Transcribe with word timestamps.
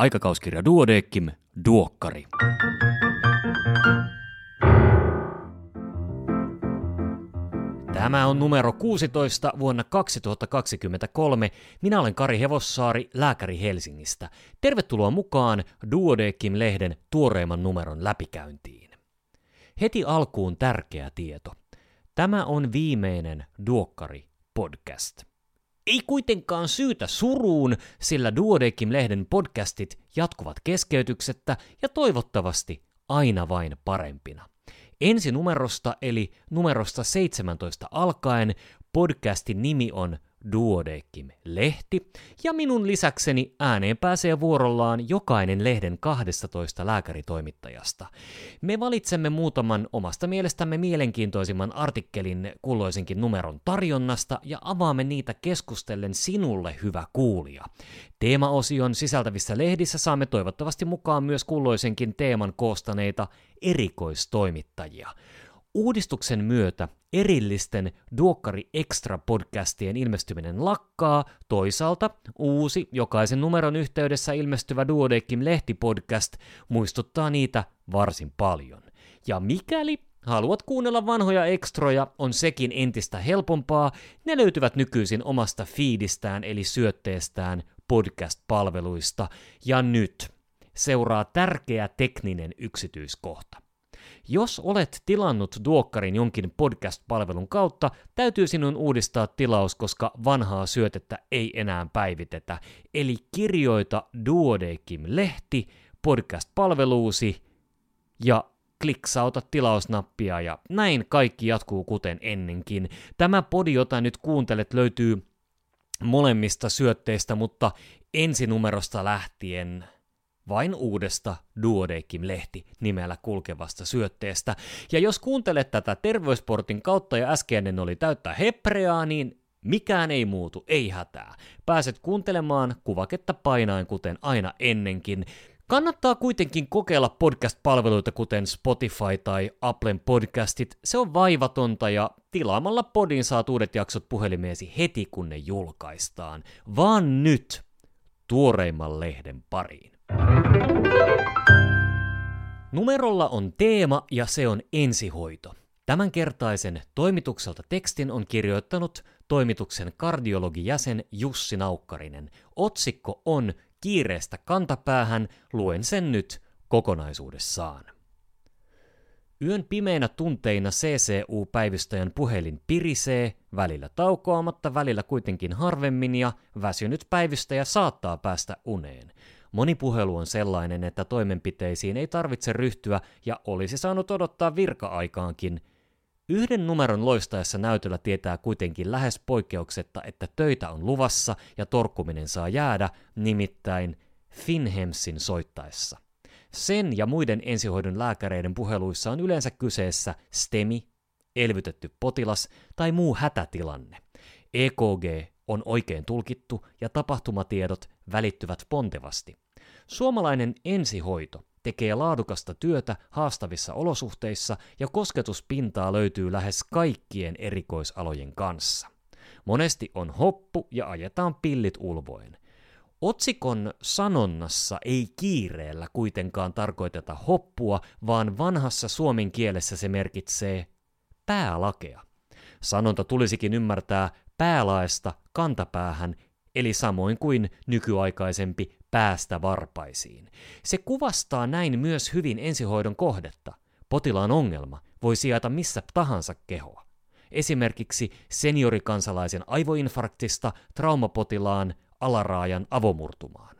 Aikakauskirja 0.00 0.64
Duodeckim, 0.64 1.28
Duokkari. 1.64 2.24
Tämä 7.92 8.26
on 8.26 8.38
numero 8.38 8.72
16 8.72 9.52
vuonna 9.58 9.84
2023. 9.84 11.50
Minä 11.82 12.00
olen 12.00 12.14
Kari 12.14 12.40
Hevossaari, 12.40 13.10
lääkäri 13.14 13.60
Helsingistä. 13.60 14.30
Tervetuloa 14.60 15.10
mukaan 15.10 15.64
Duodeckim-lehden 15.90 16.96
tuoreimman 17.10 17.62
numeron 17.62 18.04
läpikäyntiin. 18.04 18.90
Heti 19.80 20.04
alkuun 20.04 20.56
tärkeä 20.56 21.10
tieto. 21.14 21.52
Tämä 22.14 22.44
on 22.44 22.72
viimeinen 22.72 23.44
Duokkari-podcast. 23.66 25.29
Ei 25.90 26.00
kuitenkaan 26.06 26.68
syytä 26.68 27.06
suruun, 27.06 27.76
sillä 28.00 28.32
Duodekim-lehden 28.36 29.26
podcastit 29.30 29.98
jatkuvat 30.16 30.56
keskeytyksettä 30.64 31.56
ja 31.82 31.88
toivottavasti 31.88 32.82
aina 33.08 33.48
vain 33.48 33.76
parempina. 33.84 34.48
Ensi 35.00 35.32
numerosta 35.32 35.96
eli 36.02 36.32
numerosta 36.50 37.04
17 37.04 37.88
alkaen 37.90 38.54
podcastin 38.92 39.62
nimi 39.62 39.90
on 39.92 40.18
Duodekim-lehti, 40.52 42.10
ja 42.44 42.52
minun 42.52 42.86
lisäkseni 42.86 43.54
ääneen 43.58 43.96
pääsee 43.96 44.40
vuorollaan 44.40 45.08
jokainen 45.08 45.64
lehden 45.64 45.98
12 46.00 46.86
lääkäritoimittajasta. 46.86 48.06
Me 48.60 48.80
valitsemme 48.80 49.30
muutaman 49.30 49.88
omasta 49.92 50.26
mielestämme 50.26 50.78
mielenkiintoisimman 50.78 51.74
artikkelin 51.76 52.52
kulloisenkin 52.62 53.20
numeron 53.20 53.60
tarjonnasta 53.64 54.40
ja 54.42 54.58
avaamme 54.60 55.04
niitä 55.04 55.34
keskustellen 55.34 56.14
sinulle 56.14 56.76
hyvä 56.82 57.04
kuulija. 57.12 57.64
Teemaosion 58.18 58.94
sisältävissä 58.94 59.58
lehdissä 59.58 59.98
saamme 59.98 60.26
toivottavasti 60.26 60.84
mukaan 60.84 61.24
myös 61.24 61.44
kulloisenkin 61.44 62.14
teeman 62.14 62.52
koostaneita 62.56 63.26
erikoistoimittajia. 63.62 65.08
Uudistuksen 65.74 66.44
myötä 66.44 66.88
erillisten 67.12 67.92
Duokkari 68.16 68.70
Extra-podcastien 68.74 69.96
ilmestyminen 69.96 70.64
lakkaa, 70.64 71.24
toisaalta 71.48 72.10
uusi, 72.38 72.88
jokaisen 72.92 73.40
numeron 73.40 73.76
yhteydessä 73.76 74.32
ilmestyvä 74.32 74.88
Duodekim 74.88 75.44
lehtipodcast 75.44 76.36
muistuttaa 76.68 77.30
niitä 77.30 77.64
varsin 77.92 78.32
paljon. 78.36 78.82
Ja 79.26 79.40
mikäli 79.40 79.98
haluat 80.22 80.62
kuunnella 80.62 81.06
vanhoja 81.06 81.44
ekstroja, 81.46 82.06
on 82.18 82.32
sekin 82.32 82.72
entistä 82.74 83.18
helpompaa, 83.18 83.92
ne 84.24 84.36
löytyvät 84.36 84.76
nykyisin 84.76 85.24
omasta 85.24 85.64
feedistään 85.64 86.44
eli 86.44 86.64
syötteestään 86.64 87.62
podcast-palveluista. 87.88 89.28
Ja 89.64 89.82
nyt 89.82 90.28
seuraa 90.76 91.24
tärkeä 91.24 91.88
tekninen 91.88 92.54
yksityiskohta. 92.58 93.69
Jos 94.32 94.60
olet 94.60 95.02
tilannut 95.06 95.56
Duokkarin 95.64 96.16
jonkin 96.16 96.54
podcast-palvelun 96.56 97.48
kautta, 97.48 97.90
täytyy 98.14 98.46
sinun 98.46 98.76
uudistaa 98.76 99.26
tilaus, 99.26 99.74
koska 99.74 100.12
vanhaa 100.24 100.66
syötettä 100.66 101.18
ei 101.32 101.60
enää 101.60 101.86
päivitetä. 101.92 102.58
Eli 102.94 103.16
kirjoita 103.36 104.02
Duodekim-lehti 104.26 105.68
podcast-palveluusi 106.02 107.42
ja 108.24 108.44
kliksauta 108.82 109.42
tilausnappia 109.50 110.40
ja 110.40 110.58
näin 110.68 111.04
kaikki 111.08 111.46
jatkuu 111.46 111.84
kuten 111.84 112.18
ennenkin. 112.20 112.88
Tämä 113.16 113.42
podi, 113.42 113.72
jota 113.72 114.00
nyt 114.00 114.16
kuuntelet, 114.16 114.74
löytyy 114.74 115.26
molemmista 116.04 116.68
syötteistä, 116.68 117.34
mutta 117.34 117.72
ensinumerosta 118.14 119.04
lähtien 119.04 119.84
vain 120.48 120.74
uudesta 120.74 121.36
Duodeckim-lehti 121.62 122.64
nimellä 122.80 123.16
kulkevasta 123.22 123.84
syötteestä. 123.84 124.56
Ja 124.92 124.98
jos 124.98 125.18
kuuntelet 125.18 125.70
tätä 125.70 125.96
terveysportin 125.96 126.82
kautta 126.82 127.18
ja 127.18 127.30
äskeinen 127.30 127.78
oli 127.78 127.96
täyttä 127.96 128.34
hepreaa, 128.34 129.06
niin 129.06 129.40
mikään 129.64 130.10
ei 130.10 130.24
muutu, 130.24 130.64
ei 130.68 130.88
hätää. 130.88 131.34
Pääset 131.66 131.98
kuuntelemaan 131.98 132.74
kuvaketta 132.84 133.34
painaen 133.34 133.86
kuten 133.86 134.18
aina 134.22 134.54
ennenkin. 134.58 135.24
Kannattaa 135.66 136.14
kuitenkin 136.14 136.68
kokeilla 136.68 137.08
podcast-palveluita 137.08 138.12
kuten 138.12 138.46
Spotify 138.46 139.18
tai 139.24 139.50
Applen 139.60 140.00
podcastit. 140.00 140.78
Se 140.84 140.98
on 140.98 141.14
vaivatonta 141.14 141.90
ja 141.90 142.10
tilaamalla 142.30 142.82
podin 142.82 143.24
saat 143.24 143.48
uudet 143.48 143.74
jaksot 143.74 144.08
puhelimeesi 144.08 144.72
heti 144.78 145.08
kun 145.10 145.28
ne 145.28 145.36
julkaistaan. 145.36 146.44
Vaan 146.76 147.22
nyt 147.22 147.62
tuoreimman 148.28 149.00
lehden 149.00 149.44
pariin. 149.50 149.92
Numerolla 152.72 153.28
on 153.28 153.52
teema 153.52 154.06
ja 154.10 154.26
se 154.26 154.48
on 154.48 154.60
ensihoito. 154.72 155.54
Tämänkertaisen 155.86 156.82
toimitukselta 156.94 157.62
tekstin 157.68 158.10
on 158.10 158.26
kirjoittanut 158.26 159.04
toimituksen 159.28 159.92
kardiologijäsen 159.96 161.04
Jussi 161.12 161.56
Naukkarinen. 161.56 162.30
Otsikko 162.56 163.22
on 163.24 163.52
Kiireestä 163.80 164.38
kantapäähän, 164.44 165.28
luen 165.52 165.84
sen 165.84 166.12
nyt 166.12 166.42
kokonaisuudessaan. 166.68 167.84
Yön 169.42 169.64
pimeinä 169.64 170.08
tunteina 170.08 170.70
CCU-päivystäjän 170.70 172.12
puhelin 172.14 172.60
pirisee, 172.66 173.34
välillä 173.56 173.88
taukoamatta, 173.96 174.74
välillä 174.74 175.02
kuitenkin 175.02 175.52
harvemmin 175.52 176.14
ja 176.14 176.32
väsynyt 176.62 177.06
päivystäjä 177.10 177.64
saattaa 177.64 178.16
päästä 178.16 178.56
uneen. 178.64 179.12
Moni 179.52 179.74
puhelu 179.74 180.16
on 180.16 180.26
sellainen, 180.26 180.84
että 180.84 181.04
toimenpiteisiin 181.04 181.96
ei 181.96 182.06
tarvitse 182.06 182.52
ryhtyä 182.52 183.00
ja 183.26 183.40
olisi 183.44 183.76
saanut 183.78 184.10
odottaa 184.10 184.56
virka-aikaankin. 184.56 185.60
Yhden 186.28 186.66
numeron 186.66 187.04
loistaessa 187.04 187.58
näytöllä 187.58 187.98
tietää 187.98 188.38
kuitenkin 188.38 188.92
lähes 188.92 189.20
poikkeuksetta, 189.26 190.02
että 190.04 190.28
töitä 190.36 190.70
on 190.70 190.86
luvassa 190.86 191.36
ja 191.58 191.66
torkkuminen 191.66 192.28
saa 192.28 192.48
jäädä, 192.48 192.88
nimittäin 193.14 193.96
Finhemsin 194.30 195.20
soittaessa. 195.20 195.98
Sen 196.52 196.96
ja 196.96 197.06
muiden 197.06 197.42
ensihoidon 197.44 197.98
lääkäreiden 197.98 198.54
puheluissa 198.54 199.10
on 199.10 199.20
yleensä 199.20 199.50
kyseessä 199.50 200.14
STEMI, 200.30 200.88
elvytetty 201.36 201.94
potilas 202.00 202.48
tai 202.76 202.92
muu 202.92 203.14
hätätilanne. 203.14 203.96
EKG 204.54 205.04
on 205.50 205.62
oikein 205.64 206.04
tulkittu 206.04 206.66
ja 206.80 206.88
tapahtumatiedot 206.88 207.88
välittyvät 208.12 208.66
pontevasti. 208.68 209.38
Suomalainen 209.86 210.54
ensihoito 210.64 211.44
tekee 211.62 211.94
laadukasta 211.94 212.54
työtä 212.54 212.96
haastavissa 213.10 213.74
olosuhteissa 213.74 214.56
ja 214.80 214.88
kosketuspintaa 214.88 215.92
löytyy 215.92 216.32
lähes 216.32 216.64
kaikkien 216.64 217.34
erikoisalojen 217.38 218.34
kanssa. 218.34 218.88
Monesti 219.44 219.90
on 219.94 220.10
hoppu 220.10 220.68
ja 220.70 220.90
ajetaan 220.90 221.34
pillit 221.34 221.74
ulvoen. 221.78 222.36
Otsikon 223.00 223.74
sanonnassa 223.82 224.78
ei 224.84 225.08
kiireellä 225.20 225.86
kuitenkaan 225.92 226.52
tarkoiteta 226.52 227.14
hoppua, 227.14 227.80
vaan 228.06 228.38
vanhassa 228.38 228.88
suomen 228.88 229.32
kielessä 229.32 229.76
se 229.76 229.88
merkitsee 229.88 230.66
päälakea. 231.26 232.00
Sanonta 232.62 233.04
tulisikin 233.04 233.54
ymmärtää 233.54 234.10
päälaesta 234.40 235.12
kantapäähän, 235.32 236.14
eli 236.54 236.72
samoin 236.72 237.18
kuin 237.18 237.50
nykyaikaisempi 237.66 238.78
päästä 238.90 239.42
varpaisiin. 239.42 240.30
Se 240.64 240.78
kuvastaa 240.78 241.46
näin 241.46 241.78
myös 241.78 242.14
hyvin 242.14 242.38
ensihoidon 242.38 242.96
kohdetta. 242.96 243.52
Potilaan 243.88 244.30
ongelma 244.30 244.80
voi 245.02 245.16
sijata 245.16 245.48
missä 245.48 245.82
tahansa 245.94 246.34
kehoa. 246.46 246.84
Esimerkiksi 247.32 248.10
seniorikansalaisen 248.28 249.42
aivoinfarktista 249.46 250.52
traumapotilaan 250.74 251.74
alaraajan 252.00 252.66
avomurtumaan. 252.70 253.56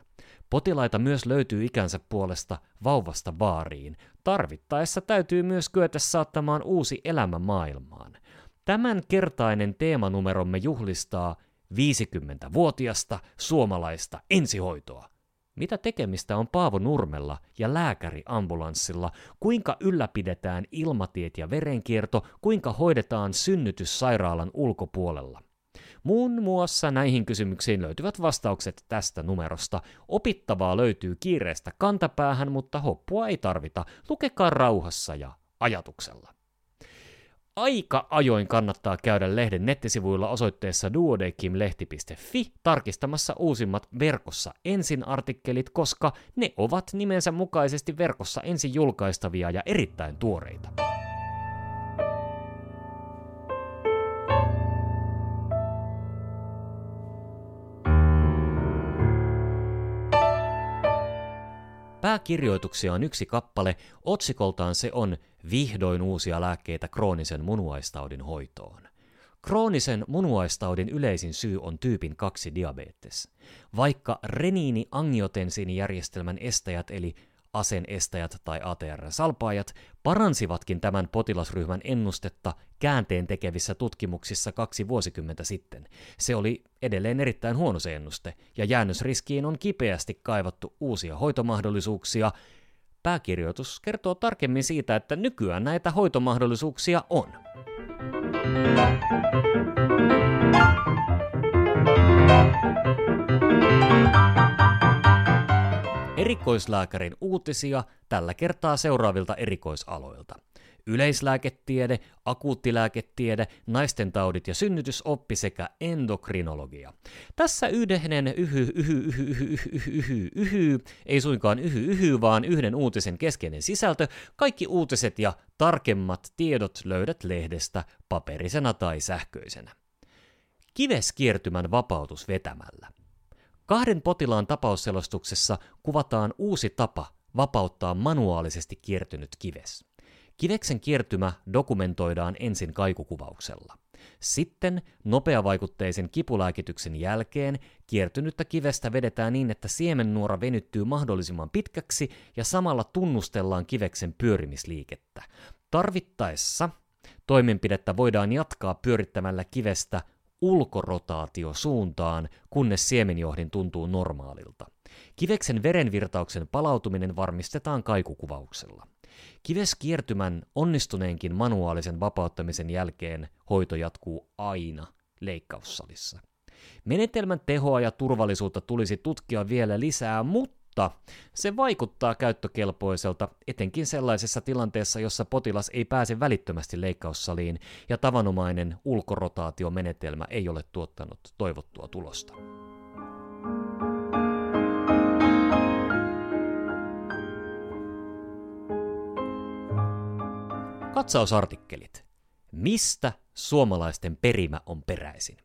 Potilaita 0.49 0.99
myös 0.99 1.25
löytyy 1.25 1.65
ikänsä 1.65 1.99
puolesta 2.09 2.57
vauvasta 2.83 3.39
vaariin. 3.39 3.97
Tarvittaessa 4.23 5.01
täytyy 5.01 5.43
myös 5.43 5.69
kyetä 5.69 5.99
saattamaan 5.99 6.63
uusi 6.63 7.01
elämä 7.05 7.39
maailmaan. 7.39 8.20
Tämän 8.65 9.01
kertainen 9.07 9.75
teemanumeromme 9.75 10.57
juhlistaa 10.57 11.35
50-vuotiasta 11.73 13.19
suomalaista 13.37 14.21
ensihoitoa. 14.29 15.09
Mitä 15.55 15.77
tekemistä 15.77 16.37
on 16.37 16.47
Paavo 16.47 16.79
Nurmella 16.79 17.37
ja 17.57 17.73
lääkäriambulanssilla? 17.73 19.11
Kuinka 19.39 19.77
ylläpidetään 19.79 20.65
ilmatiet 20.71 21.37
ja 21.37 21.49
verenkierto? 21.49 22.25
Kuinka 22.41 22.73
hoidetaan 22.73 23.33
synnytys 23.33 23.99
sairaalan 23.99 24.51
ulkopuolella? 24.53 25.41
Muun 26.03 26.43
muassa 26.43 26.91
näihin 26.91 27.25
kysymyksiin 27.25 27.81
löytyvät 27.81 28.21
vastaukset 28.21 28.85
tästä 28.87 29.23
numerosta. 29.23 29.81
Opittavaa 30.07 30.77
löytyy 30.77 31.15
kiireestä 31.19 31.71
kantapäähän, 31.77 32.51
mutta 32.51 32.79
hoppua 32.79 33.27
ei 33.27 33.37
tarvita. 33.37 33.85
Lukekaa 34.09 34.49
rauhassa 34.49 35.15
ja 35.15 35.31
ajatuksella. 35.59 36.33
Aika 37.55 38.07
ajoin 38.09 38.47
kannattaa 38.47 38.97
käydä 39.03 39.35
lehden 39.35 39.65
nettisivuilla 39.65 40.29
osoitteessa 40.29 40.93
duodekimlehti.fi 40.93 42.51
tarkistamassa 42.63 43.33
uusimmat 43.39 43.87
verkossa 43.99 44.53
ensin 44.65 45.07
artikkelit, 45.07 45.69
koska 45.69 46.13
ne 46.35 46.53
ovat 46.57 46.91
nimensä 46.93 47.31
mukaisesti 47.31 47.97
verkossa 47.97 48.41
ensin 48.41 48.73
julkaistavia 48.73 49.51
ja 49.51 49.61
erittäin 49.65 50.17
tuoreita. 50.17 50.69
Pääkirjoituksia 62.01 62.93
on 62.93 63.03
yksi 63.03 63.25
kappale, 63.25 63.75
otsikoltaan 64.03 64.75
se 64.75 64.89
on 64.93 65.17
Vihdoin 65.51 66.01
uusia 66.01 66.41
lääkkeitä 66.41 66.87
kroonisen 66.87 67.45
munuaistaudin 67.45 68.21
hoitoon. 68.21 68.81
Kroonisen 69.41 70.05
munuaistaudin 70.07 70.89
yleisin 70.89 71.33
syy 71.33 71.59
on 71.61 71.79
tyypin 71.79 72.15
2 72.15 72.55
diabetes. 72.55 73.29
Vaikka 73.75 74.19
reniini-angiotensiinijärjestelmän 74.23 76.37
estäjät 76.37 76.91
eli 76.91 77.15
asenestäjät 77.53 78.41
tai 78.43 78.59
ATR-salpaajat 78.63 79.73
paransivatkin 80.03 80.81
tämän 80.81 81.07
potilasryhmän 81.11 81.81
ennustetta 81.83 82.53
käänteen 82.79 83.27
tekevissä 83.27 83.75
tutkimuksissa 83.75 84.51
kaksi 84.51 84.87
vuosikymmentä 84.87 85.43
sitten. 85.43 85.87
Se 86.19 86.35
oli 86.35 86.63
edelleen 86.81 87.19
erittäin 87.19 87.57
huono 87.57 87.79
se 87.79 87.95
ennuste, 87.95 88.33
ja 88.57 88.65
jäännösriskiin 88.65 89.45
on 89.45 89.59
kipeästi 89.59 90.19
kaivattu 90.23 90.75
uusia 90.79 91.17
hoitomahdollisuuksia. 91.17 92.31
Pääkirjoitus 93.03 93.79
kertoo 93.79 94.15
tarkemmin 94.15 94.63
siitä, 94.63 94.95
että 94.95 95.15
nykyään 95.15 95.63
näitä 95.63 95.91
hoitomahdollisuuksia 95.91 97.03
on. 97.09 97.27
Erikoislääkärin 106.21 107.15
uutisia 107.21 107.83
tällä 108.09 108.33
kertaa 108.33 108.77
seuraavilta 108.77 109.35
erikoisaloilta. 109.35 110.35
Yleislääketiede, 110.87 111.99
akuuttilääketiede, 112.25 113.47
naisten 113.67 114.11
taudit 114.11 114.47
ja 114.47 114.53
synnytysoppi 114.53 115.35
sekä 115.35 115.69
endokrinologia. 115.81 116.93
Tässä 117.35 117.67
yhden 117.67 118.27
yhy, 118.27 118.33
yhy, 118.35 118.71
yhy, 118.75 119.27
yhy, 119.27 119.67
yhy, 119.71 119.91
yhy, 119.95 120.29
yhy, 120.35 120.79
ei 121.05 121.21
suinkaan 121.21 121.59
yhy, 121.59 121.79
yhy, 121.79 122.21
vaan 122.21 122.45
yhden 122.45 122.75
uutisen 122.75 123.17
keskeinen 123.17 123.61
sisältö. 123.61 124.07
Kaikki 124.35 124.67
uutiset 124.67 125.19
ja 125.19 125.33
tarkemmat 125.57 126.33
tiedot 126.37 126.79
löydät 126.85 127.23
lehdestä 127.23 127.83
paperisena 128.09 128.73
tai 128.73 128.99
sähköisenä. 128.99 129.71
Kiveskiertymän 130.73 131.71
vapautus 131.71 132.27
vetämällä. 132.27 133.00
Kahden 133.71 134.01
potilaan 134.01 134.47
tapausselostuksessa 134.47 135.57
kuvataan 135.83 136.33
uusi 136.37 136.69
tapa 136.69 137.05
vapauttaa 137.35 137.93
manuaalisesti 137.93 138.75
kiertynyt 138.75 139.29
kives. 139.39 139.85
Kiveksen 140.37 140.79
kiertymä 140.79 141.33
dokumentoidaan 141.53 142.35
ensin 142.39 142.73
kaikukuvauksella. 142.73 143.77
Sitten 144.19 144.81
nopeavaikutteisen 145.03 146.09
kipulääkityksen 146.09 146.95
jälkeen 146.95 147.59
kiertynyttä 147.87 148.45
kivestä 148.45 148.91
vedetään 148.91 149.33
niin, 149.33 149.51
että 149.51 149.67
siemennuora 149.67 150.39
venyttyy 150.39 150.83
mahdollisimman 150.83 151.49
pitkäksi 151.49 152.09
ja 152.37 152.43
samalla 152.43 152.83
tunnustellaan 152.83 153.65
kiveksen 153.65 154.15
pyörimisliikettä. 154.17 155.23
Tarvittaessa 155.71 156.69
toimenpidettä 157.27 157.97
voidaan 157.97 158.31
jatkaa 158.31 158.75
pyörittämällä 158.75 159.43
kivestä 159.43 160.01
ulkorotaatiosuuntaan, 160.41 162.29
kunnes 162.49 162.89
siemenjohdin 162.89 163.51
tuntuu 163.51 163.85
normaalilta. 163.85 164.65
Kiveksen 165.15 165.63
verenvirtauksen 165.63 166.47
palautuminen 166.47 167.15
varmistetaan 167.15 167.83
kaikukuvauksella. 167.83 168.87
Kiveskiertymän 169.43 170.43
onnistuneenkin 170.55 171.35
manuaalisen 171.35 171.99
vapauttamisen 171.99 172.69
jälkeen 172.69 173.27
hoito 173.49 173.75
jatkuu 173.75 174.29
aina 174.37 174.87
leikkaussalissa. 175.19 176.19
Menetelmän 176.85 177.41
tehoa 177.45 177.81
ja 177.81 177.91
turvallisuutta 177.91 178.61
tulisi 178.61 178.97
tutkia 178.97 179.49
vielä 179.49 179.79
lisää, 179.79 180.23
mutta 180.23 180.60
se 181.33 181.55
vaikuttaa 181.55 182.15
käyttökelpoiselta 182.15 183.27
etenkin 183.47 183.85
sellaisessa 183.85 184.41
tilanteessa, 184.41 184.99
jossa 184.99 185.25
potilas 185.25 185.69
ei 185.73 185.85
pääse 185.85 186.19
välittömästi 186.19 186.81
leikkaussaliin 186.81 187.59
ja 187.89 187.97
tavanomainen 187.97 188.77
ulkorotaatiomenetelmä 188.85 190.25
ei 190.29 190.49
ole 190.49 190.63
tuottanut 190.71 191.19
toivottua 191.37 191.87
tulosta. 191.87 192.33
Katsausartikkelit. 200.93 202.05
Mistä 202.51 203.13
suomalaisten 203.33 204.17
perimä 204.17 204.61
on 204.65 204.83
peräisin? 204.83 205.37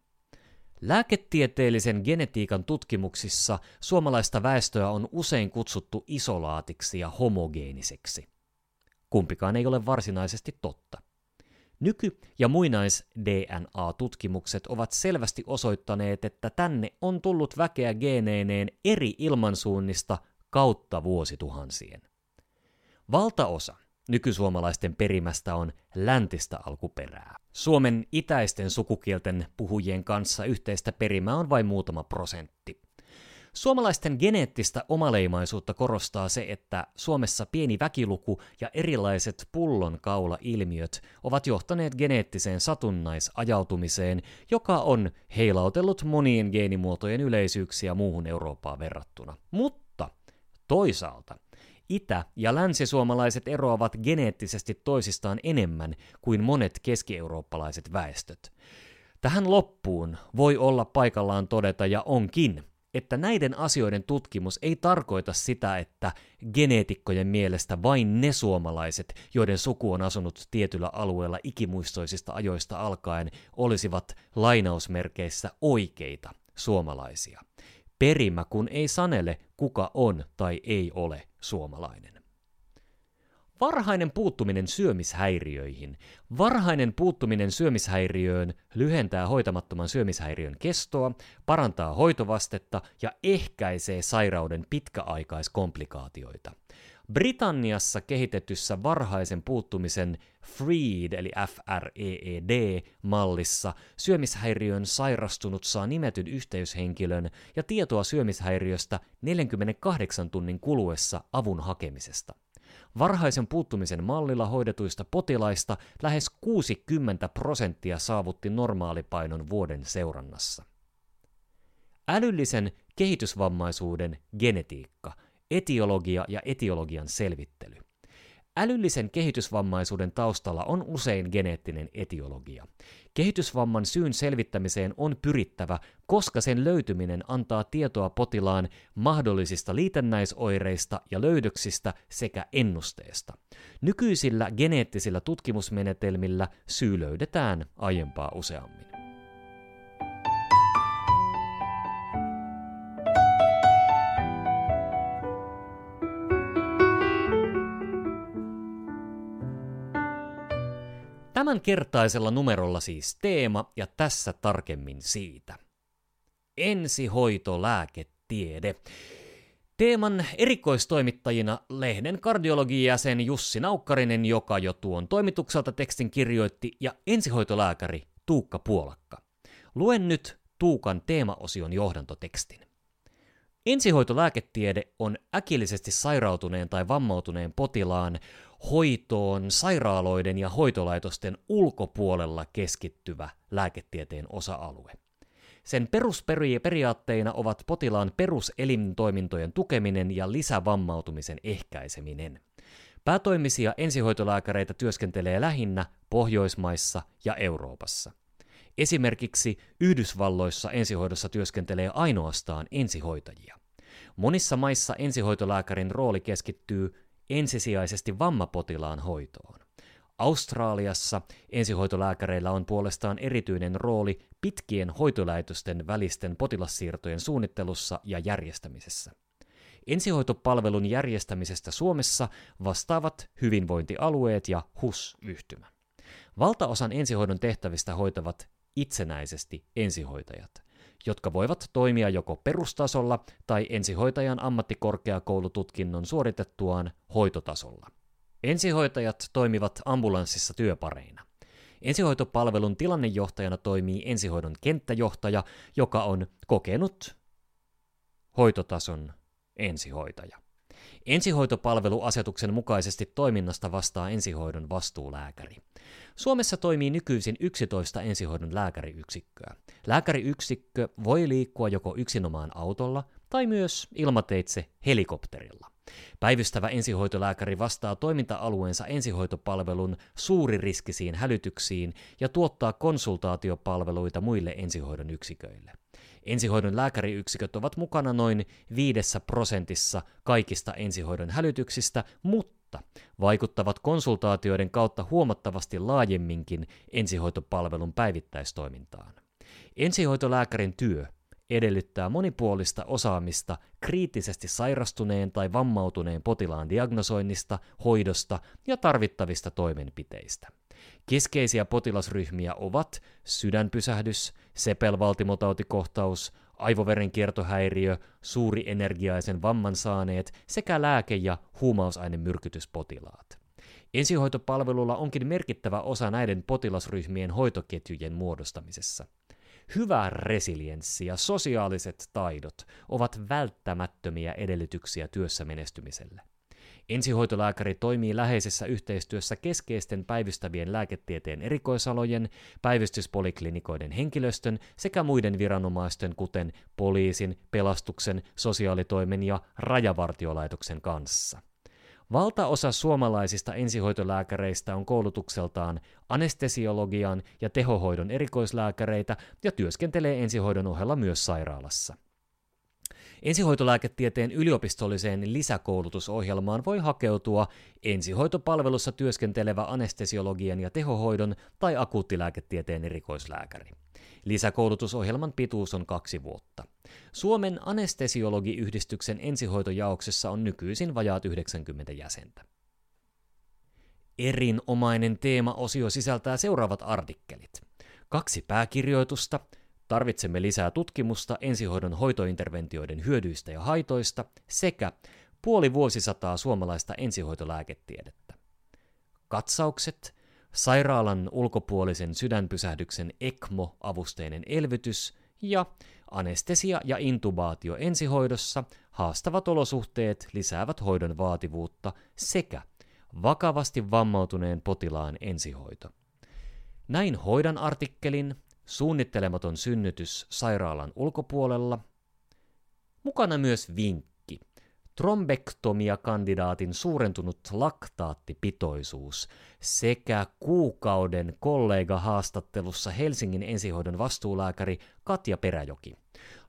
Lääketieteellisen 0.80 2.00
genetiikan 2.04 2.64
tutkimuksissa 2.64 3.58
suomalaista 3.80 4.42
väestöä 4.42 4.90
on 4.90 5.08
usein 5.12 5.50
kutsuttu 5.50 6.04
isolaatiksi 6.06 6.98
ja 6.98 7.10
homogeeniseksi. 7.10 8.28
Kumpikaan 9.10 9.56
ei 9.56 9.66
ole 9.66 9.86
varsinaisesti 9.86 10.58
totta. 10.62 11.02
Nyky- 11.80 12.20
ja 12.38 12.48
muinais-DNA-tutkimukset 12.48 14.66
ovat 14.66 14.92
selvästi 14.92 15.44
osoittaneet, 15.46 16.24
että 16.24 16.50
tänne 16.50 16.92
on 17.00 17.20
tullut 17.20 17.58
väkeä 17.58 17.94
geeneineen 17.94 18.68
eri 18.84 19.14
ilmansuunnista 19.18 20.18
kautta 20.50 21.04
vuosituhansien. 21.04 22.02
Valtaosa 23.12 23.76
Nykysuomalaisten 24.08 24.96
perimästä 24.96 25.54
on 25.54 25.72
läntistä 25.94 26.58
alkuperää. 26.66 27.36
Suomen 27.52 28.06
itäisten 28.12 28.70
sukukielten 28.70 29.46
puhujien 29.56 30.04
kanssa 30.04 30.44
yhteistä 30.44 30.92
perimää 30.92 31.36
on 31.36 31.50
vain 31.50 31.66
muutama 31.66 32.04
prosentti. 32.04 32.86
Suomalaisten 33.52 34.16
geneettistä 34.18 34.84
omaleimaisuutta 34.88 35.74
korostaa 35.74 36.28
se, 36.28 36.46
että 36.48 36.86
Suomessa 36.96 37.46
pieni 37.46 37.76
väkiluku 37.80 38.40
ja 38.60 38.70
erilaiset 38.74 39.48
pullonkaula-ilmiöt 39.52 41.02
ovat 41.22 41.46
johtaneet 41.46 41.94
geneettiseen 41.94 42.60
satunnaisajautumiseen, 42.60 44.22
joka 44.50 44.78
on 44.78 45.10
heilautellut 45.36 46.04
monien 46.04 46.48
geenimuotojen 46.52 47.20
yleisyyksiä 47.20 47.94
muuhun 47.94 48.26
Eurooppaan 48.26 48.78
verrattuna. 48.78 49.36
Mutta 49.50 50.08
toisaalta 50.68 51.38
Itä- 51.88 52.24
ja 52.36 52.54
länsisuomalaiset 52.54 53.48
eroavat 53.48 53.96
geneettisesti 54.02 54.80
toisistaan 54.84 55.40
enemmän 55.42 55.94
kuin 56.20 56.42
monet 56.42 56.80
keskieurooppalaiset 56.82 57.92
väestöt. 57.92 58.52
Tähän 59.20 59.50
loppuun 59.50 60.16
voi 60.36 60.56
olla 60.56 60.84
paikallaan 60.84 61.48
todeta 61.48 61.86
ja 61.86 62.02
onkin, 62.02 62.64
että 62.94 63.16
näiden 63.16 63.58
asioiden 63.58 64.02
tutkimus 64.02 64.58
ei 64.62 64.76
tarkoita 64.76 65.32
sitä, 65.32 65.78
että 65.78 66.12
geneetikkojen 66.54 67.26
mielestä 67.26 67.82
vain 67.82 68.20
ne 68.20 68.32
suomalaiset, 68.32 69.14
joiden 69.34 69.58
suku 69.58 69.92
on 69.92 70.02
asunut 70.02 70.48
tietyllä 70.50 70.90
alueella 70.92 71.38
ikimuistoisista 71.42 72.32
ajoista 72.32 72.80
alkaen, 72.80 73.30
olisivat 73.56 74.16
lainausmerkeissä 74.36 75.50
oikeita 75.60 76.30
suomalaisia. 76.54 77.40
Perimä 77.98 78.44
kun 78.50 78.68
ei 78.68 78.88
sanele, 78.88 79.38
kuka 79.56 79.90
on 79.94 80.24
tai 80.36 80.60
ei 80.64 80.92
ole 80.94 81.28
suomalainen. 81.40 82.15
Varhainen 83.60 84.10
puuttuminen 84.10 84.66
syömishäiriöihin. 84.66 85.98
Varhainen 86.38 86.92
puuttuminen 86.92 87.50
syömishäiriöön 87.50 88.54
lyhentää 88.74 89.26
hoitamattoman 89.26 89.88
syömishäiriön 89.88 90.56
kestoa, 90.58 91.12
parantaa 91.46 91.94
hoitovastetta 91.94 92.82
ja 93.02 93.12
ehkäisee 93.22 94.02
sairauden 94.02 94.66
pitkäaikaiskomplikaatioita. 94.70 96.52
Britanniassa 97.12 98.00
kehitetyssä 98.00 98.82
varhaisen 98.82 99.42
puuttumisen 99.42 100.18
FREED 100.44 101.12
eli 101.12 101.30
FREED-mallissa 101.48 103.74
syömishäiriön 103.96 104.86
sairastunut 104.86 105.64
saa 105.64 105.86
nimetyn 105.86 106.26
yhteyshenkilön 106.26 107.30
ja 107.56 107.62
tietoa 107.62 108.04
syömishäiriöstä 108.04 109.00
48 109.22 110.30
tunnin 110.30 110.60
kuluessa 110.60 111.24
avun 111.32 111.60
hakemisesta. 111.60 112.34
Varhaisen 112.98 113.46
puuttumisen 113.46 114.04
mallilla 114.04 114.46
hoidetuista 114.46 115.04
potilaista 115.10 115.76
lähes 116.02 116.30
60 116.40 117.28
prosenttia 117.28 117.98
saavutti 117.98 118.50
normaalipainon 118.50 119.50
vuoden 119.50 119.84
seurannassa. 119.84 120.64
Älyllisen 122.08 122.72
kehitysvammaisuuden 122.96 124.18
genetiikka– 124.38 125.12
etiologia 125.50 126.24
ja 126.28 126.40
etiologian 126.44 127.08
selvittely. 127.08 127.75
Älyllisen 128.58 129.10
kehitysvammaisuuden 129.10 130.12
taustalla 130.12 130.64
on 130.64 130.84
usein 130.86 131.28
geneettinen 131.32 131.88
etiologia. 131.94 132.66
Kehitysvamman 133.14 133.86
syyn 133.86 134.14
selvittämiseen 134.14 134.94
on 134.96 135.16
pyrittävä, 135.22 135.78
koska 136.06 136.40
sen 136.40 136.64
löytyminen 136.64 137.24
antaa 137.28 137.64
tietoa 137.64 138.10
potilaan 138.10 138.68
mahdollisista 138.94 139.74
liitännäisoireista 139.74 141.00
ja 141.10 141.20
löydöksistä 141.20 141.94
sekä 142.08 142.46
ennusteesta. 142.52 143.32
Nykyisillä 143.80 144.50
geneettisillä 144.50 145.20
tutkimusmenetelmillä 145.20 146.48
syy 146.66 147.00
löydetään 147.00 147.66
aiempaa 147.76 148.32
useammin. 148.34 148.95
Tämän 161.46 161.60
kertaisella 161.60 162.30
numerolla 162.30 162.80
siis 162.80 163.18
teema 163.22 163.72
ja 163.76 163.86
tässä 163.86 164.32
tarkemmin 164.32 165.02
siitä. 165.02 165.58
Ensihoitolääketiede. 166.56 168.74
Teeman 169.76 170.24
erikoistoimittajina 170.38 171.58
lehden 171.68 172.20
kardiologijäsen 172.20 173.20
Jussi 173.20 173.60
Naukkarinen, 173.60 174.24
joka 174.24 174.58
jo 174.58 174.72
tuon 174.72 175.08
toimitukselta 175.08 175.72
tekstin 175.72 176.10
kirjoitti, 176.10 176.72
ja 176.80 176.94
ensihoitolääkäri 177.06 178.02
Tuukka 178.26 178.58
Puolakka. 178.58 179.22
Luen 179.74 180.08
nyt 180.08 180.38
Tuukan 180.58 181.02
teemaosion 181.06 181.72
johdantotekstin. 181.72 182.60
Ensihoitolääketiede 183.66 184.82
on 184.98 185.16
äkillisesti 185.34 185.90
sairautuneen 185.90 186.68
tai 186.68 186.88
vammautuneen 186.88 187.52
potilaan 187.52 188.18
hoitoon 188.70 189.50
sairaaloiden 189.50 190.38
ja 190.38 190.48
hoitolaitosten 190.48 191.38
ulkopuolella 191.48 192.46
keskittyvä 192.52 193.30
lääketieteen 193.50 194.26
osa-alue. 194.28 194.92
Sen 195.64 195.88
perusperiaatteina 195.88 197.32
ovat 197.32 197.62
potilaan 197.66 198.12
peruselintoimintojen 198.16 199.52
tukeminen 199.52 200.16
ja 200.16 200.32
lisävammautumisen 200.32 201.38
ehkäiseminen. 201.44 202.40
Päätoimisia 203.04 203.74
ensihoitolääkäreitä 203.76 204.74
työskentelee 204.74 205.40
lähinnä 205.40 205.86
Pohjoismaissa 206.10 207.02
ja 207.24 207.34
Euroopassa. 207.34 208.12
Esimerkiksi 208.78 209.58
Yhdysvalloissa 209.80 210.70
ensihoidossa 210.70 211.28
työskentelee 211.28 211.90
ainoastaan 211.94 212.66
ensihoitajia. 212.70 213.58
Monissa 214.16 214.56
maissa 214.56 214.94
ensihoitolääkärin 214.94 215.90
rooli 215.90 216.20
keskittyy 216.20 216.94
ensisijaisesti 217.30 218.18
vammapotilaan 218.18 219.00
hoitoon. 219.00 219.60
Australiassa 220.18 221.22
ensihoitolääkäreillä 221.50 222.50
on 222.50 222.66
puolestaan 222.66 223.18
erityinen 223.18 223.74
rooli 223.74 224.18
pitkien 224.40 224.90
hoitolähetysten 224.90 225.86
välisten 225.86 226.36
potilassiirtojen 226.36 227.20
suunnittelussa 227.20 228.00
ja 228.04 228.18
järjestämisessä. 228.18 229.12
Ensihoitopalvelun 229.86 230.86
järjestämisestä 230.86 231.70
Suomessa 231.70 232.28
vastaavat 232.64 233.30
hyvinvointialueet 233.42 234.48
ja 234.48 234.62
HUS-yhtymä. 234.82 235.66
Valtaosan 236.38 236.92
ensihoidon 236.92 237.40
tehtävistä 237.40 237.94
hoitavat 237.94 238.48
itsenäisesti 238.76 239.64
ensihoitajat 239.76 240.65
jotka 241.06 241.32
voivat 241.32 241.70
toimia 241.72 242.08
joko 242.08 242.36
perustasolla 242.36 243.24
tai 243.46 243.66
ensihoitajan 243.70 244.42
ammattikorkeakoulututkinnon 244.42 246.06
suoritettuaan 246.06 246.90
hoitotasolla. 247.14 247.86
Ensihoitajat 248.42 249.30
toimivat 249.32 249.82
ambulanssissa 249.84 250.54
työpareina. 250.54 251.26
Ensihoitopalvelun 251.82 252.76
tilannejohtajana 252.76 253.56
toimii 253.56 254.02
ensihoidon 254.06 254.54
kenttäjohtaja, 254.60 255.44
joka 255.76 256.04
on 256.04 256.26
kokenut 256.46 257.16
hoitotason 258.36 259.12
ensihoitaja. 259.56 260.45
Ensihoitopalveluasetuksen 261.06 262.54
mukaisesti 262.54 263.06
toiminnasta 263.14 263.72
vastaa 263.72 264.10
ensihoidon 264.10 264.68
vastuulääkäri. 264.68 265.56
Suomessa 266.16 266.56
toimii 266.56 266.90
nykyisin 266.90 267.36
11 267.40 268.02
ensihoidon 268.02 268.54
lääkäriyksikköä. 268.54 269.54
Lääkäriyksikkö 269.86 270.88
voi 271.04 271.28
liikkua 271.28 271.68
joko 271.68 271.94
yksinomaan 271.98 272.56
autolla 272.56 273.04
tai 273.30 273.46
myös 273.46 273.88
ilmateitse 273.94 274.66
helikopterilla. 274.86 275.75
Päivystävä 276.20 276.68
ensihoitolääkäri 276.68 277.58
vastaa 277.58 277.96
toiminta-alueensa 277.96 278.86
ensihoitopalvelun 278.86 279.96
suuririskisiin 280.14 281.14
hälytyksiin 281.14 281.94
ja 282.20 282.28
tuottaa 282.28 282.72
konsultaatiopalveluita 282.72 284.20
muille 284.20 284.54
ensihoidon 284.56 285.10
yksiköille. 285.10 285.72
Ensihoidon 286.26 286.76
lääkäriyksiköt 286.76 287.56
ovat 287.56 287.76
mukana 287.76 288.12
noin 288.12 288.46
viidessä 288.76 289.20
prosentissa 289.20 290.02
kaikista 290.22 290.74
ensihoidon 290.74 291.30
hälytyksistä, 291.30 292.04
mutta 292.22 292.82
vaikuttavat 293.20 293.78
konsultaatioiden 293.78 294.70
kautta 294.70 295.06
huomattavasti 295.10 295.78
laajemminkin 295.78 296.66
ensihoitopalvelun 296.92 297.92
päivittäistoimintaan. 297.92 299.12
Ensihoitolääkärin 299.76 300.74
työ 300.76 301.06
edellyttää 301.50 302.08
monipuolista 302.08 302.84
osaamista 302.84 303.58
kriittisesti 303.80 304.48
sairastuneen 304.48 305.32
tai 305.32 305.52
vammautuneen 305.52 306.22
potilaan 306.22 306.68
diagnosoinnista, 306.68 307.58
hoidosta 307.84 308.38
ja 308.66 308.76
tarvittavista 308.76 309.50
toimenpiteistä. 309.50 310.48
Keskeisiä 311.10 311.64
potilasryhmiä 311.64 312.54
ovat 312.54 313.02
sydänpysähdys, 313.24 314.34
sepelvaltimotautikohtaus, 314.54 316.32
aivoverenkiertohäiriö, 316.58 317.98
suuri 318.22 318.70
energiaisen 318.70 319.42
vamman 319.42 319.76
saaneet 319.76 320.32
sekä 320.46 320.82
lääke- 320.82 321.16
ja 321.16 321.38
huumausainemyrkytyspotilaat. 321.60 323.38
Ensihoitopalvelulla 323.94 324.96
onkin 324.96 325.26
merkittävä 325.26 325.80
osa 325.80 326.10
näiden 326.10 326.44
potilasryhmien 326.46 327.30
hoitoketjujen 327.30 328.12
muodostamisessa. 328.12 329.06
Hyvä 329.74 330.10
resilienssi 330.10 331.06
ja 331.06 331.16
sosiaaliset 331.16 332.10
taidot 332.12 332.66
ovat 332.88 333.20
välttämättömiä 333.28 334.32
edellytyksiä 334.32 335.08
työssä 335.08 335.44
menestymiselle. 335.44 336.22
Ensihoitolääkäri 336.88 337.74
toimii 337.74 338.16
läheisessä 338.16 338.66
yhteistyössä 338.66 339.36
keskeisten 339.36 340.04
päivystävien 340.04 340.72
lääketieteen 340.72 341.42
erikoisalojen, 341.42 342.28
päivystyspoliklinikoiden 342.62 343.90
henkilöstön 343.90 344.58
sekä 344.76 345.02
muiden 345.02 345.38
viranomaisten 345.38 346.14
kuten 346.16 346.52
poliisin, 346.76 347.38
pelastuksen, 347.50 348.22
sosiaalitoimen 348.36 349.22
ja 349.22 349.40
rajavartiolaitoksen 349.58 350.80
kanssa. 350.80 351.42
Valtaosa 352.12 352.72
suomalaisista 352.72 353.54
ensihoitolääkäreistä 353.54 354.76
on 354.76 354.86
koulutukseltaan 354.86 355.80
anestesiologian 356.08 357.22
ja 357.40 357.50
tehohoidon 357.50 358.10
erikoislääkäreitä 358.10 359.16
ja 359.44 359.52
työskentelee 359.52 360.22
ensihoidon 360.22 360.66
ohella 360.66 360.96
myös 360.96 361.24
sairaalassa. 361.24 361.96
Ensihoitolääketieteen 363.22 364.32
yliopistolliseen 364.32 365.32
lisäkoulutusohjelmaan 365.32 366.62
voi 366.66 366.78
hakeutua 366.78 367.46
ensihoitopalvelussa 367.82 368.92
työskentelevä 368.92 369.64
anestesiologian 369.64 370.60
ja 370.60 370.70
tehohoidon 370.70 371.34
tai 371.58 371.76
akuuttilääketieteen 371.76 372.84
erikoislääkäri. 372.84 373.70
Lisäkoulutusohjelman 374.24 375.32
pituus 375.32 375.74
on 375.74 375.86
kaksi 375.86 376.22
vuotta. 376.22 376.64
Suomen 377.12 377.58
anestesiologiyhdistyksen 377.66 379.18
ensihoitojaoksessa 379.20 380.30
on 380.30 380.44
nykyisin 380.44 380.94
vajaat 380.94 381.24
90 381.24 381.92
jäsentä. 381.92 382.44
Erinomainen 384.18 385.18
teemaosio 385.18 385.90
sisältää 385.90 386.36
seuraavat 386.36 386.82
artikkelit. 386.82 387.62
Kaksi 388.08 388.44
pääkirjoitusta, 388.48 389.40
Tarvitsemme 389.88 390.42
lisää 390.42 390.70
tutkimusta 390.70 391.38
ensihoidon 391.40 391.94
hoitointerventioiden 391.94 393.04
hyödyistä 393.04 393.52
ja 393.52 393.60
haitoista 393.60 394.24
sekä 394.48 394.92
puoli 395.42 395.74
vuosisataa 395.74 396.36
suomalaista 396.36 396.94
ensihoitolääketiedettä. 396.98 398.34
Katsaukset, 399.28 400.14
sairaalan 400.54 401.28
ulkopuolisen 401.32 402.14
sydänpysähdyksen 402.14 403.12
ECMO-avusteinen 403.20 404.42
elvytys 404.46 405.14
ja 405.42 405.66
anestesia 406.10 406.80
ja 406.84 406.96
intubaatio 406.98 407.76
ensihoidossa, 407.76 408.64
haastavat 408.90 409.48
olosuhteet 409.48 410.28
lisäävät 410.32 410.84
hoidon 410.84 411.18
vaativuutta 411.18 411.92
sekä 412.16 412.62
vakavasti 413.22 413.90
vammautuneen 413.90 414.60
potilaan 414.60 415.16
ensihoito. 415.20 415.90
Näin 416.88 417.14
hoidan 417.14 417.58
artikkelin 417.58 418.34
suunnittelematon 418.66 419.56
synnytys 419.56 420.26
sairaalan 420.30 420.92
ulkopuolella. 420.96 421.78
Mukana 423.02 423.38
myös 423.38 423.76
vinkki. 423.76 424.15
Trombektomia-kandidaatin 424.96 426.74
suurentunut 426.74 427.38
laktaattipitoisuus 427.52 429.28
sekä 429.60 430.26
kuukauden 430.40 431.36
kollega-haastattelussa 431.40 432.90
Helsingin 432.90 433.42
ensihoidon 433.42 433.98
vastuulääkäri 433.98 434.78
Katja 435.04 435.36
Peräjoki. 435.36 435.94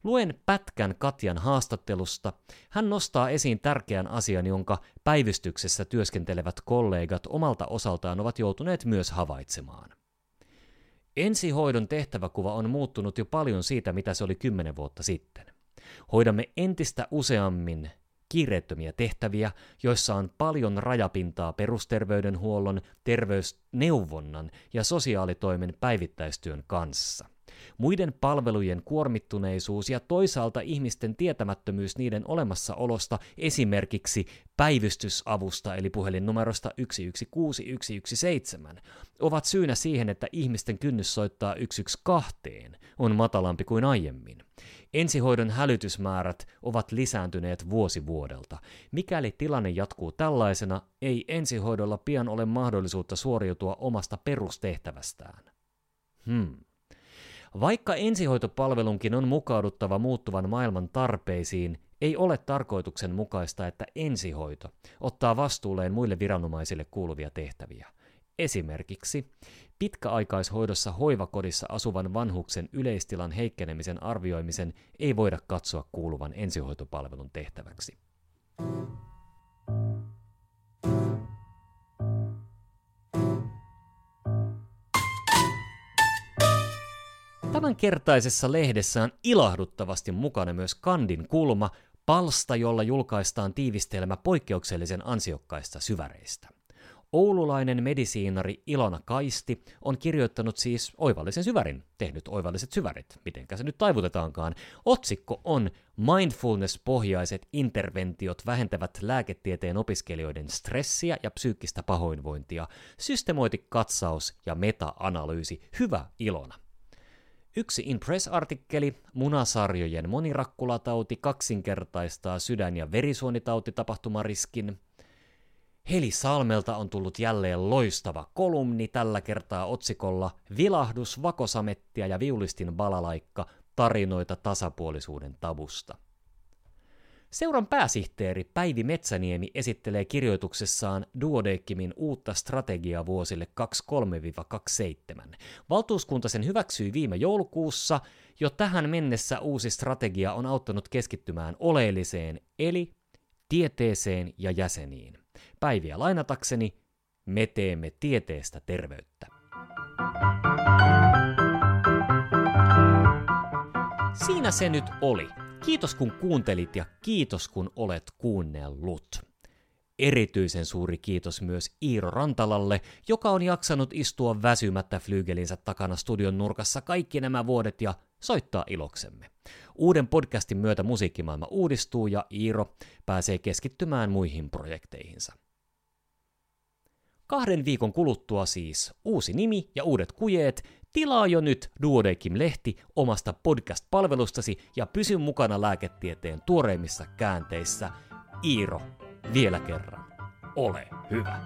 Luen 0.03 0.39
pätkän 0.45 0.95
Katjan 0.97 1.37
haastattelusta. 1.37 2.33
Hän 2.69 2.89
nostaa 2.89 3.29
esiin 3.29 3.59
tärkeän 3.59 4.07
asian, 4.07 4.45
jonka 4.45 4.77
päivystyksessä 5.03 5.85
työskentelevät 5.85 6.61
kollegat 6.65 7.27
omalta 7.29 7.65
osaltaan 7.65 8.19
ovat 8.19 8.39
joutuneet 8.39 8.85
myös 8.85 9.11
havaitsemaan. 9.11 9.89
Ensihoidon 11.17 11.87
tehtäväkuva 11.87 12.53
on 12.53 12.69
muuttunut 12.69 13.17
jo 13.17 13.25
paljon 13.25 13.63
siitä, 13.63 13.93
mitä 13.93 14.13
se 14.13 14.23
oli 14.23 14.35
kymmenen 14.35 14.75
vuotta 14.75 15.03
sitten. 15.03 15.45
Hoidamme 16.11 16.43
entistä 16.57 17.07
useammin 17.11 17.91
kiireettömiä 18.29 18.93
tehtäviä, 18.93 19.51
joissa 19.83 20.15
on 20.15 20.31
paljon 20.37 20.77
rajapintaa 20.77 21.53
perusterveydenhuollon, 21.53 22.81
terveysneuvonnan 23.03 24.51
ja 24.73 24.83
sosiaalitoimen 24.83 25.73
päivittäistyön 25.79 26.63
kanssa– 26.67 27.25
muiden 27.77 28.13
palvelujen 28.21 28.81
kuormittuneisuus 28.85 29.89
ja 29.89 29.99
toisaalta 29.99 30.61
ihmisten 30.61 31.15
tietämättömyys 31.15 31.97
niiden 31.97 32.23
olemassaolosta 32.27 33.19
esimerkiksi 33.37 34.25
päivystysavusta 34.57 35.75
eli 35.75 35.89
puhelinnumerosta 35.89 36.69
116117 36.69 38.81
ovat 39.19 39.45
syynä 39.45 39.75
siihen, 39.75 40.09
että 40.09 40.27
ihmisten 40.31 40.79
kynnys 40.79 41.13
soittaa 41.13 41.53
112 41.53 42.77
on 42.99 43.15
matalampi 43.15 43.63
kuin 43.63 43.83
aiemmin. 43.83 44.46
Ensihoidon 44.93 45.49
hälytysmäärät 45.49 46.47
ovat 46.61 46.91
lisääntyneet 46.91 47.69
vuosi 47.69 48.05
vuodelta. 48.05 48.57
Mikäli 48.91 49.35
tilanne 49.37 49.69
jatkuu 49.69 50.11
tällaisena, 50.11 50.81
ei 51.01 51.25
ensihoidolla 51.27 51.97
pian 51.97 52.29
ole 52.29 52.45
mahdollisuutta 52.45 53.15
suoriutua 53.15 53.75
omasta 53.79 54.17
perustehtävästään. 54.17 55.43
Hmm. 56.25 56.57
Vaikka 57.59 57.95
ensihoitopalvelunkin 57.95 59.15
on 59.15 59.27
mukauduttava 59.27 59.99
muuttuvan 59.99 60.49
maailman 60.49 60.89
tarpeisiin, 60.89 61.79
ei 62.01 62.17
ole 62.17 62.37
tarkoituksenmukaista, 62.37 63.67
että 63.67 63.85
ensihoito 63.95 64.73
ottaa 65.01 65.35
vastuulleen 65.35 65.93
muille 65.93 66.19
viranomaisille 66.19 66.85
kuuluvia 66.91 67.29
tehtäviä. 67.29 67.87
Esimerkiksi 68.39 69.31
pitkäaikaishoidossa 69.79 70.91
hoivakodissa 70.91 71.65
asuvan 71.69 72.13
vanhuksen 72.13 72.69
yleistilan 72.73 73.31
heikkenemisen 73.31 74.03
arvioimisen 74.03 74.73
ei 74.99 75.15
voida 75.15 75.37
katsoa 75.47 75.87
kuuluvan 75.91 76.33
ensihoitopalvelun 76.35 77.29
tehtäväksi. 77.33 77.97
Tämänkertaisessa 87.51 88.51
lehdessä 88.51 89.03
on 89.03 89.11
ilahduttavasti 89.23 90.11
mukana 90.11 90.53
myös 90.53 90.75
Kandin 90.75 91.27
kulma, 91.27 91.69
palsta, 92.05 92.55
jolla 92.55 92.83
julkaistaan 92.83 93.53
tiivistelmä 93.53 94.17
poikkeuksellisen 94.17 95.07
ansiokkaista 95.07 95.79
syväreistä. 95.79 96.56
Oululainen 97.11 97.83
medisiinari 97.83 98.63
Ilona 98.67 98.99
Kaisti 99.05 99.63
on 99.81 99.97
kirjoittanut 99.97 100.57
siis 100.57 100.93
oivallisen 100.97 101.43
syvärin, 101.43 101.83
tehnyt 101.97 102.27
oivalliset 102.27 102.71
syvärit, 102.71 103.19
mitenkä 103.25 103.57
se 103.57 103.63
nyt 103.63 103.77
taivutetaankaan. 103.77 104.55
Otsikko 104.85 105.41
on 105.43 105.71
Mindfulness-pohjaiset 105.97 107.47
interventiot 107.53 108.41
vähentävät 108.45 108.97
lääketieteen 109.01 109.77
opiskelijoiden 109.77 110.49
stressiä 110.49 111.17
ja 111.23 111.31
psyykkistä 111.31 111.83
pahoinvointia, 111.83 112.67
systemoitikatsaus 112.99 114.37
ja 114.45 114.55
meta-analyysi. 114.55 115.61
Hyvä 115.79 116.05
Ilona. 116.19 116.55
Yksi 117.57 117.83
Impress-artikkeli, 117.85 118.95
munasarjojen 119.13 120.09
monirakkulatauti 120.09 121.15
kaksinkertaistaa 121.15 122.39
sydän- 122.39 122.77
ja 122.77 122.91
verisuonitautitapahtumariskin. 122.91 124.79
Heli 125.91 126.11
Salmelta 126.11 126.77
on 126.77 126.89
tullut 126.89 127.19
jälleen 127.19 127.69
loistava 127.69 128.29
kolumni 128.33 128.87
tällä 128.87 129.21
kertaa 129.21 129.65
otsikolla 129.65 130.31
Vilahdus, 130.57 131.21
vakosamettia 131.21 132.07
ja 132.07 132.19
viulistin 132.19 132.73
balalaikka, 132.73 133.45
tarinoita 133.75 134.35
tasapuolisuuden 134.35 135.37
tabusta. 135.39 135.97
Seuran 137.31 137.67
pääsihteeri 137.67 138.43
Päivi 138.43 138.83
Metsäniemi 138.83 139.51
esittelee 139.53 140.05
kirjoituksessaan 140.05 141.05
Duodeckimin 141.21 141.93
uutta 141.95 142.33
strategiaa 142.33 143.05
vuosille 143.05 143.47
23-27. 145.21 145.35
Valtuuskunta 145.69 146.29
sen 146.29 146.45
hyväksyi 146.45 146.93
viime 146.93 147.15
joulukuussa. 147.15 147.99
Jo 148.39 148.49
tähän 148.49 148.89
mennessä 148.89 149.39
uusi 149.39 149.69
strategia 149.69 150.33
on 150.33 150.45
auttanut 150.45 150.89
keskittymään 150.89 151.55
oleelliseen, 151.59 152.41
eli 152.59 152.91
tieteeseen 153.49 154.33
ja 154.37 154.51
jäseniin. 154.51 155.26
Päiviä 155.59 155.99
lainatakseni, 155.99 156.73
me 157.25 157.47
teemme 157.47 157.91
tieteestä 157.99 158.61
terveyttä. 158.65 159.27
Siinä 164.25 164.51
se 164.51 164.69
nyt 164.69 164.85
oli. 165.01 165.27
Kiitos 165.65 165.95
kun 165.95 166.11
kuuntelit 166.11 166.75
ja 166.75 166.85
kiitos 167.03 167.47
kun 167.47 167.71
olet 167.75 168.03
kuunnellut. 168.17 169.27
Erityisen 169.99 170.65
suuri 170.65 170.97
kiitos 170.97 171.41
myös 171.41 171.75
Iiro 171.81 172.11
Rantalalle, 172.11 172.81
joka 173.07 173.29
on 173.29 173.41
jaksanut 173.41 173.89
istua 173.93 174.41
väsymättä 174.41 174.99
flygelinsä 174.99 175.57
takana 175.57 175.95
studion 175.95 176.37
nurkassa 176.37 176.81
kaikki 176.81 177.21
nämä 177.21 177.45
vuodet 177.45 177.81
ja 177.81 177.93
soittaa 178.19 178.63
iloksemme. 178.69 179.29
Uuden 179.75 180.07
podcastin 180.07 180.57
myötä 180.57 180.83
musiikkimaailma 180.83 181.47
uudistuu 181.51 182.07
ja 182.07 182.25
Iiro 182.33 182.75
pääsee 183.05 183.37
keskittymään 183.37 184.11
muihin 184.11 184.49
projekteihinsa. 184.49 185.33
Kahden 187.27 187.65
viikon 187.65 187.93
kuluttua 187.93 188.45
siis 188.45 188.93
uusi 189.05 189.33
nimi 189.33 189.69
ja 189.75 189.83
uudet 189.83 190.11
kujeet, 190.11 190.63
Tilaa 190.93 191.27
jo 191.27 191.41
nyt 191.41 191.71
Duodeckim-lehti 191.81 192.75
omasta 192.95 193.33
podcast-palvelustasi 193.33 194.57
ja 194.75 194.87
pysy 194.87 195.17
mukana 195.17 195.61
lääketieteen 195.61 196.41
tuoreimmissa 196.45 197.05
käänteissä. 197.17 197.89
Iiro, 198.43 198.81
vielä 199.33 199.59
kerran, 199.59 200.05
ole 200.55 200.87
hyvä! 201.11 201.39